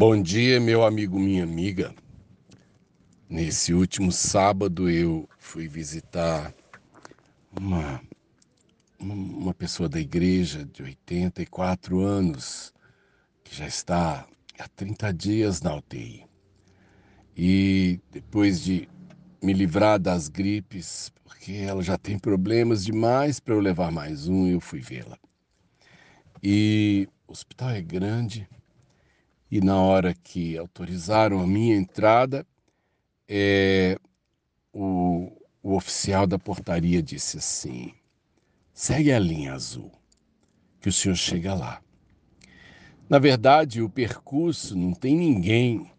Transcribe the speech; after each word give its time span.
Bom 0.00 0.22
dia, 0.22 0.58
meu 0.58 0.82
amigo, 0.82 1.18
minha 1.18 1.44
amiga. 1.44 1.94
Nesse 3.28 3.74
último 3.74 4.10
sábado 4.10 4.88
eu 4.88 5.28
fui 5.38 5.68
visitar 5.68 6.54
uma, 7.54 8.00
uma 8.98 9.52
pessoa 9.52 9.90
da 9.90 10.00
igreja 10.00 10.64
de 10.64 10.82
84 10.82 12.00
anos, 12.00 12.72
que 13.44 13.54
já 13.54 13.66
está 13.66 14.26
há 14.58 14.68
30 14.68 15.12
dias 15.12 15.60
na 15.60 15.76
UTI. 15.76 16.24
E 17.36 18.00
depois 18.10 18.64
de 18.64 18.88
me 19.42 19.52
livrar 19.52 20.00
das 20.00 20.28
gripes, 20.28 21.12
porque 21.22 21.52
ela 21.52 21.82
já 21.82 21.98
tem 21.98 22.18
problemas 22.18 22.86
demais 22.86 23.38
para 23.38 23.52
eu 23.52 23.60
levar 23.60 23.92
mais 23.92 24.28
um, 24.28 24.46
eu 24.46 24.60
fui 24.60 24.80
vê-la. 24.80 25.18
E 26.42 27.06
o 27.28 27.32
hospital 27.32 27.68
é 27.68 27.82
grande, 27.82 28.48
e 29.50 29.60
na 29.60 29.76
hora 29.80 30.14
que 30.14 30.56
autorizaram 30.56 31.40
a 31.40 31.46
minha 31.46 31.76
entrada, 31.76 32.46
é, 33.28 33.98
o, 34.72 35.32
o 35.62 35.74
oficial 35.74 36.26
da 36.26 36.38
portaria 36.38 37.02
disse 37.02 37.38
assim: 37.38 37.92
segue 38.72 39.12
a 39.12 39.18
linha 39.18 39.54
azul, 39.54 39.90
que 40.80 40.88
o 40.88 40.92
senhor 40.92 41.16
chega 41.16 41.52
lá. 41.52 41.82
Na 43.08 43.18
verdade, 43.18 43.82
o 43.82 43.90
percurso 43.90 44.76
não 44.76 44.92
tem 44.94 45.16
ninguém, 45.16 45.90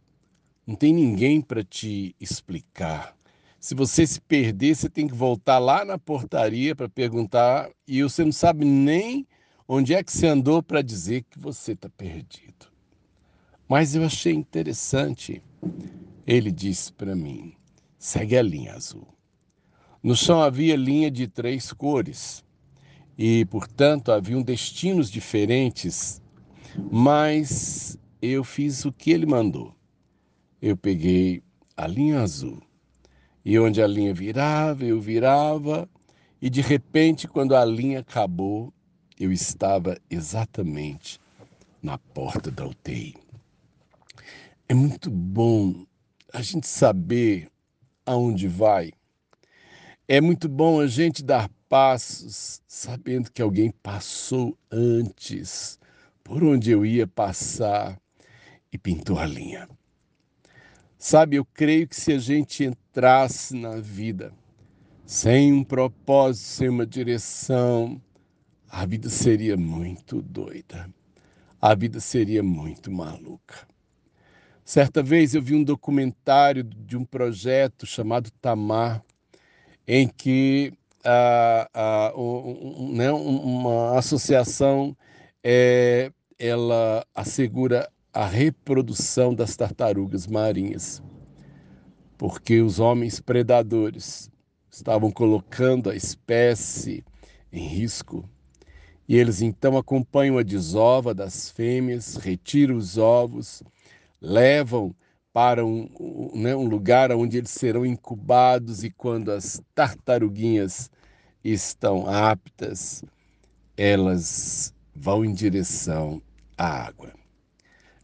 não 0.65 0.75
tem 0.75 0.93
ninguém 0.93 1.41
para 1.41 1.61
te 1.61 2.15
explicar. 2.21 3.15
Se 3.59 3.75
você 3.75 4.07
se 4.07 4.21
perder, 4.21 4.75
você 4.75 4.89
tem 4.89 5.07
que 5.07 5.13
voltar 5.13 5.59
lá 5.59 5.83
na 5.83 5.99
portaria 5.99 6.73
para 6.73 6.87
perguntar 6.87 7.69
e 7.85 8.01
você 8.01 8.23
não 8.23 8.31
sabe 8.31 8.63
nem 8.63 9.27
onde 9.67 9.93
é 9.93 10.01
que 10.01 10.11
você 10.11 10.27
andou 10.27 10.63
para 10.63 10.81
dizer 10.81 11.23
que 11.29 11.37
você 11.37 11.73
está 11.73 11.89
perdido. 11.89 12.70
Mas 13.71 13.95
eu 13.95 14.03
achei 14.03 14.33
interessante. 14.33 15.41
Ele 16.27 16.51
disse 16.51 16.91
para 16.91 17.15
mim: 17.15 17.53
segue 17.97 18.35
a 18.35 18.41
linha 18.41 18.73
azul. 18.73 19.07
No 20.03 20.13
chão 20.13 20.41
havia 20.41 20.75
linha 20.75 21.09
de 21.09 21.25
três 21.25 21.71
cores 21.71 22.43
e, 23.17 23.45
portanto, 23.45 24.11
haviam 24.11 24.41
destinos 24.41 25.09
diferentes, 25.09 26.21
mas 26.91 27.97
eu 28.21 28.43
fiz 28.43 28.83
o 28.83 28.91
que 28.91 29.09
ele 29.09 29.25
mandou. 29.25 29.73
Eu 30.61 30.75
peguei 30.75 31.41
a 31.77 31.87
linha 31.87 32.19
azul 32.19 32.61
e 33.45 33.57
onde 33.57 33.81
a 33.81 33.87
linha 33.87 34.13
virava, 34.13 34.83
eu 34.83 34.99
virava, 34.99 35.89
e 36.41 36.49
de 36.49 36.59
repente, 36.59 37.25
quando 37.25 37.55
a 37.55 37.63
linha 37.63 38.01
acabou, 38.01 38.73
eu 39.17 39.31
estava 39.31 39.97
exatamente 40.09 41.21
na 41.81 41.97
porta 41.97 42.51
da 42.51 42.67
UTI. 42.67 43.30
É 44.71 44.73
muito 44.73 45.11
bom 45.11 45.85
a 46.31 46.41
gente 46.41 46.65
saber 46.65 47.51
aonde 48.05 48.47
vai. 48.47 48.93
É 50.07 50.21
muito 50.21 50.47
bom 50.47 50.79
a 50.79 50.87
gente 50.87 51.21
dar 51.21 51.49
passos 51.67 52.61
sabendo 52.65 53.29
que 53.33 53.41
alguém 53.41 53.69
passou 53.83 54.57
antes 54.71 55.77
por 56.23 56.41
onde 56.41 56.71
eu 56.71 56.85
ia 56.85 57.05
passar 57.05 58.01
e 58.71 58.77
pintou 58.77 59.19
a 59.19 59.25
linha. 59.25 59.67
Sabe, 60.97 61.35
eu 61.35 61.43
creio 61.43 61.85
que 61.85 61.97
se 61.97 62.13
a 62.13 62.17
gente 62.17 62.63
entrasse 62.63 63.53
na 63.53 63.75
vida 63.75 64.33
sem 65.05 65.51
um 65.51 65.65
propósito, 65.65 66.45
sem 66.45 66.69
uma 66.69 66.87
direção, 66.87 68.01
a 68.69 68.85
vida 68.85 69.09
seria 69.09 69.57
muito 69.57 70.21
doida. 70.21 70.89
A 71.59 71.75
vida 71.75 71.99
seria 71.99 72.41
muito 72.41 72.89
maluca. 72.89 73.69
Certa 74.71 75.03
vez 75.03 75.35
eu 75.35 75.41
vi 75.41 75.53
um 75.53 75.65
documentário 75.65 76.63
de 76.63 76.95
um 76.95 77.03
projeto 77.03 77.85
chamado 77.85 78.31
Tamar, 78.41 79.03
em 79.85 80.07
que 80.07 80.71
um, 82.15 82.95
né, 82.95 83.11
uma 83.11 83.99
associação 83.99 84.95
é, 85.43 86.09
ela 86.39 87.05
assegura 87.13 87.91
a 88.13 88.25
reprodução 88.25 89.35
das 89.35 89.57
tartarugas 89.57 90.25
marinhas, 90.25 91.03
porque 92.17 92.61
os 92.61 92.79
homens 92.79 93.19
predadores 93.19 94.31
estavam 94.71 95.11
colocando 95.11 95.89
a 95.89 95.95
espécie 95.97 97.03
em 97.51 97.67
risco. 97.67 98.23
E 99.05 99.17
eles 99.17 99.41
então 99.41 99.77
acompanham 99.77 100.37
a 100.37 100.43
desova 100.43 101.13
das 101.13 101.51
fêmeas, 101.51 102.15
retiram 102.15 102.77
os 102.77 102.97
ovos 102.97 103.61
levam 104.21 104.95
para 105.33 105.65
um, 105.65 105.89
né, 106.35 106.55
um 106.55 106.65
lugar 106.65 107.11
onde 107.11 107.37
eles 107.37 107.51
serão 107.51 107.85
incubados 107.85 108.83
e 108.83 108.91
quando 108.91 109.31
as 109.31 109.61
tartaruguinhas 109.73 110.91
estão 111.43 112.07
aptas, 112.07 113.03
elas 113.77 114.73
vão 114.93 115.23
em 115.25 115.33
direção 115.33 116.21
à 116.57 116.85
água. 116.85 117.13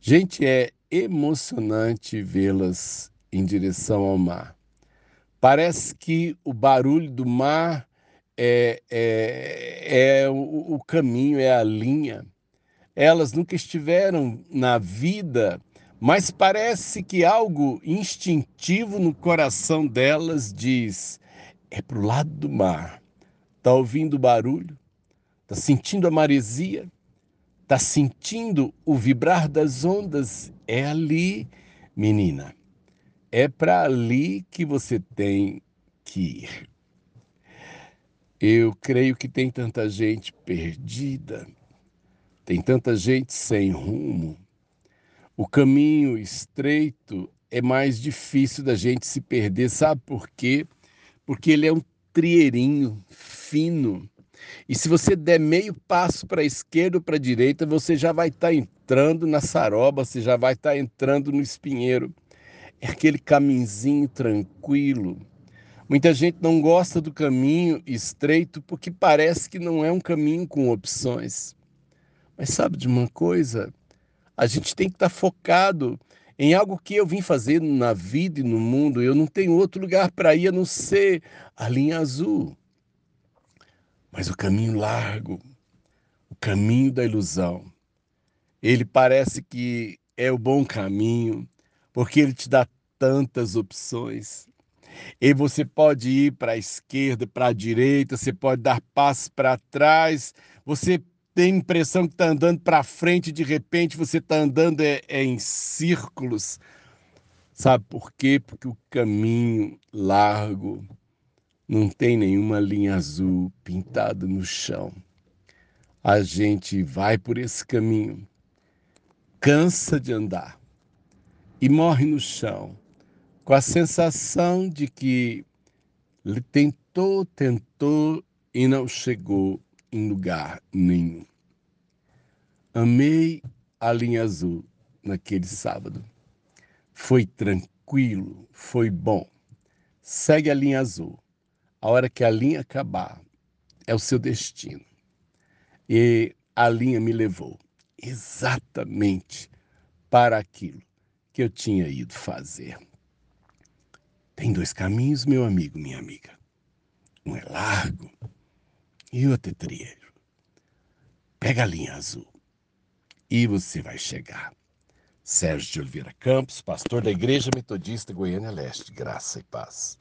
Gente, 0.01 0.45
é 0.45 0.71
emocionante 0.89 2.21
vê-las 2.21 3.11
em 3.31 3.43
direção 3.43 4.03
ao 4.03 4.17
mar. 4.17 4.55
Parece 5.39 5.93
que 5.93 6.35
o 6.43 6.53
barulho 6.53 7.11
do 7.11 7.25
mar 7.25 7.87
é, 8.37 8.81
é, 8.89 10.21
é 10.21 10.29
o, 10.29 10.75
o 10.75 10.83
caminho, 10.83 11.39
é 11.39 11.53
a 11.53 11.63
linha. 11.63 12.25
Elas 12.95 13.33
nunca 13.33 13.55
estiveram 13.55 14.41
na 14.49 14.77
vida 14.77 15.61
mas 15.99 16.29
parece 16.29 17.01
que 17.01 17.25
algo 17.25 17.81
instintivo 17.83 18.99
no 18.99 19.13
coração 19.13 19.87
delas 19.87 20.53
diz: 20.53 21.19
é 21.71 21.81
para 21.81 21.97
o 21.97 22.05
lado 22.05 22.29
do 22.29 22.49
mar. 22.49 23.01
Está 23.57 23.73
ouvindo 23.73 24.13
o 24.13 24.19
barulho? 24.19 24.77
Está 25.43 25.55
sentindo 25.55 26.07
a 26.07 26.11
maresia? 26.11 26.87
Está 27.63 27.79
sentindo 27.79 28.73
o 28.85 28.95
vibrar 28.95 29.49
das 29.49 29.83
ondas? 29.83 30.53
É 30.67 30.85
ali, 30.85 31.47
menina. 31.95 32.55
É 33.31 33.47
para 33.47 33.81
ali 33.81 34.45
que 34.51 34.63
você 34.63 34.99
tem 34.99 35.61
que 36.03 36.21
ir. 36.43 36.69
Eu 38.39 38.73
creio 38.75 39.15
que 39.15 39.27
tem 39.27 39.49
tanta 39.49 39.89
gente 39.89 40.31
perdida, 40.31 41.47
tem 42.45 42.61
tanta 42.61 42.95
gente 42.95 43.33
sem 43.33 43.71
rumo 43.71 44.37
o 45.37 45.47
caminho 45.47 46.17
estreito 46.17 47.31
é 47.51 47.61
mais 47.61 48.01
difícil 48.01 48.63
da 48.63 48.73
gente 48.73 49.05
se 49.05 49.21
perder, 49.21 49.69
sabe 49.69 50.01
por 50.03 50.27
quê? 50.35 50.65
Porque 51.27 51.51
ele 51.51 51.67
é 51.67 51.71
um 51.71 51.81
trieirinho 52.11 53.05
fino. 53.07 54.09
E 54.67 54.73
se 54.73 54.89
você 54.89 55.15
der 55.15 55.39
meio 55.39 55.75
passo 55.87 56.25
para 56.25 56.41
a 56.41 56.45
esquerda 56.45 56.97
ou 56.97 57.03
para 57.03 57.17
a 57.17 57.19
direita, 57.19 57.67
você 57.67 57.95
já 57.95 58.11
vai 58.11 58.29
estar 58.29 58.47
tá 58.47 58.53
entrando 58.53 59.27
na 59.27 59.39
saroba, 59.39 60.03
você 60.03 60.21
já 60.21 60.35
vai 60.35 60.53
estar 60.53 60.71
tá 60.71 60.77
entrando 60.77 61.31
no 61.31 61.41
espinheiro. 61.41 62.11
É 62.81 62.87
aquele 62.87 63.19
caminzinho 63.19 64.07
tranquilo. 64.07 65.19
Muita 65.87 66.15
gente 66.15 66.37
não 66.41 66.59
gosta 66.59 66.99
do 66.99 67.13
caminho 67.13 67.81
estreito 67.85 68.59
porque 68.63 68.89
parece 68.89 69.47
que 69.47 69.59
não 69.59 69.85
é 69.85 69.91
um 69.91 69.99
caminho 69.99 70.47
com 70.47 70.71
opções. 70.71 71.55
Mas 72.35 72.49
sabe 72.49 72.75
de 72.75 72.87
uma 72.87 73.07
coisa? 73.07 73.71
A 74.37 74.45
gente 74.45 74.75
tem 74.75 74.87
que 74.87 74.95
estar 74.95 75.09
tá 75.09 75.15
focado 75.15 75.99
em 76.37 76.53
algo 76.53 76.77
que 76.77 76.95
eu 76.95 77.07
vim 77.07 77.21
fazer 77.21 77.59
na 77.59 77.91
vida 77.93 78.39
e 78.39 78.43
no 78.43 78.59
mundo. 78.59 79.01
Eu 79.01 79.15
não 79.15 79.25
tenho 79.25 79.53
outro 79.53 79.81
lugar 79.81 80.11
para 80.11 80.35
ir 80.35 80.49
a 80.49 80.51
não 80.51 80.63
ser 80.63 81.23
a 81.55 81.67
linha 81.67 81.97
azul. 81.97 82.55
Mas 84.11 84.29
o 84.29 84.37
caminho 84.37 84.77
largo, 84.77 85.39
o 86.29 86.35
caminho 86.35 86.91
da 86.91 87.03
ilusão, 87.03 87.65
ele 88.61 88.85
parece 88.85 89.41
que 89.41 89.99
é 90.15 90.31
o 90.31 90.37
bom 90.37 90.63
caminho, 90.63 91.47
porque 91.91 92.19
ele 92.19 92.33
te 92.33 92.47
dá 92.47 92.67
tantas 92.97 93.55
opções. 93.55 94.47
E 95.21 95.33
você 95.33 95.63
pode 95.65 96.09
ir 96.09 96.31
para 96.33 96.53
a 96.53 96.57
esquerda, 96.57 97.27
para 97.27 97.47
a 97.47 97.53
direita, 97.53 98.17
você 98.17 98.33
pode 98.33 98.61
dar 98.61 98.81
passos 98.93 99.29
para 99.29 99.57
trás, 99.57 100.33
você 100.65 101.01
tem 101.37 101.53
a 101.53 101.57
impressão 101.57 102.07
que 102.07 102.15
está 102.15 102.29
andando 102.29 102.59
para 102.61 102.81
frente, 102.81 103.31
de 103.31 103.43
repente 103.43 103.95
você 103.95 104.17
está 104.17 104.37
andando 104.37 104.81
é, 104.81 105.01
é 105.07 105.23
em 105.23 105.37
círculos. 105.37 106.59
Sabe 107.53 107.85
por 107.87 108.11
quê? 108.11 108.39
Porque 108.43 108.67
o 108.67 108.75
caminho 108.89 109.79
largo 109.93 110.83
não 111.67 111.89
tem 111.89 112.17
nenhuma 112.17 112.59
linha 112.59 112.95
azul 112.95 113.53
pintada 113.63 114.25
no 114.25 114.43
chão. 114.43 114.91
A 116.03 116.23
gente 116.23 116.81
vai 116.81 117.19
por 117.19 117.37
esse 117.37 117.63
caminho, 117.63 118.27
cansa 119.39 119.99
de 119.99 120.13
andar 120.13 120.59
e 121.61 121.69
morre 121.69 122.07
no 122.07 122.19
chão, 122.19 122.75
com 123.45 123.53
a 123.53 123.61
sensação 123.61 124.67
de 124.67 124.87
que 124.87 125.45
tentou, 126.51 127.23
tentou 127.25 128.23
e 128.51 128.67
não 128.67 128.87
chegou 128.87 129.61
em 129.91 130.09
lugar 130.09 130.61
nenhum. 130.73 131.25
Amei 132.73 133.41
a 133.79 133.91
linha 133.91 134.23
azul 134.23 134.65
naquele 135.01 135.45
sábado. 135.45 136.03
Foi 136.93 137.25
tranquilo, 137.25 138.47
foi 138.51 138.89
bom. 138.89 139.27
Segue 140.01 140.49
a 140.49 140.53
linha 140.53 140.79
azul. 140.79 141.17
A 141.81 141.89
hora 141.89 142.09
que 142.09 142.23
a 142.23 142.29
linha 142.29 142.61
acabar, 142.61 143.21
é 143.85 143.95
o 143.95 143.99
seu 143.99 144.19
destino. 144.19 144.83
E 145.87 146.35
a 146.55 146.67
linha 146.69 146.99
me 146.99 147.13
levou 147.13 147.57
exatamente 148.01 149.49
para 150.09 150.37
aquilo 150.37 150.81
que 151.31 151.43
eu 151.43 151.49
tinha 151.49 151.87
ido 151.87 152.13
fazer. 152.13 152.77
Tem 154.35 154.51
dois 154.51 154.73
caminhos, 154.73 155.25
meu 155.25 155.45
amigo, 155.45 155.79
minha 155.79 155.97
amiga. 155.97 156.37
Um 157.25 157.35
é 157.35 157.43
largo 157.45 158.11
e 159.11 159.25
é 159.25 159.37
trilho. 159.37 160.13
Pega 161.39 161.63
a 161.63 161.65
linha 161.65 161.93
azul 161.93 162.27
e 163.29 163.47
você 163.47 163.81
vai 163.81 163.97
chegar. 163.97 164.53
Sérgio 165.23 165.71
de 165.73 165.79
Oliveira 165.81 166.13
Campos, 166.19 166.61
pastor 166.61 167.01
da 167.01 167.11
Igreja 167.11 167.49
Metodista 167.53 168.13
Goiânia 168.13 168.49
Leste, 168.49 168.91
graça 168.91 169.39
e 169.39 169.43
paz. 169.43 169.95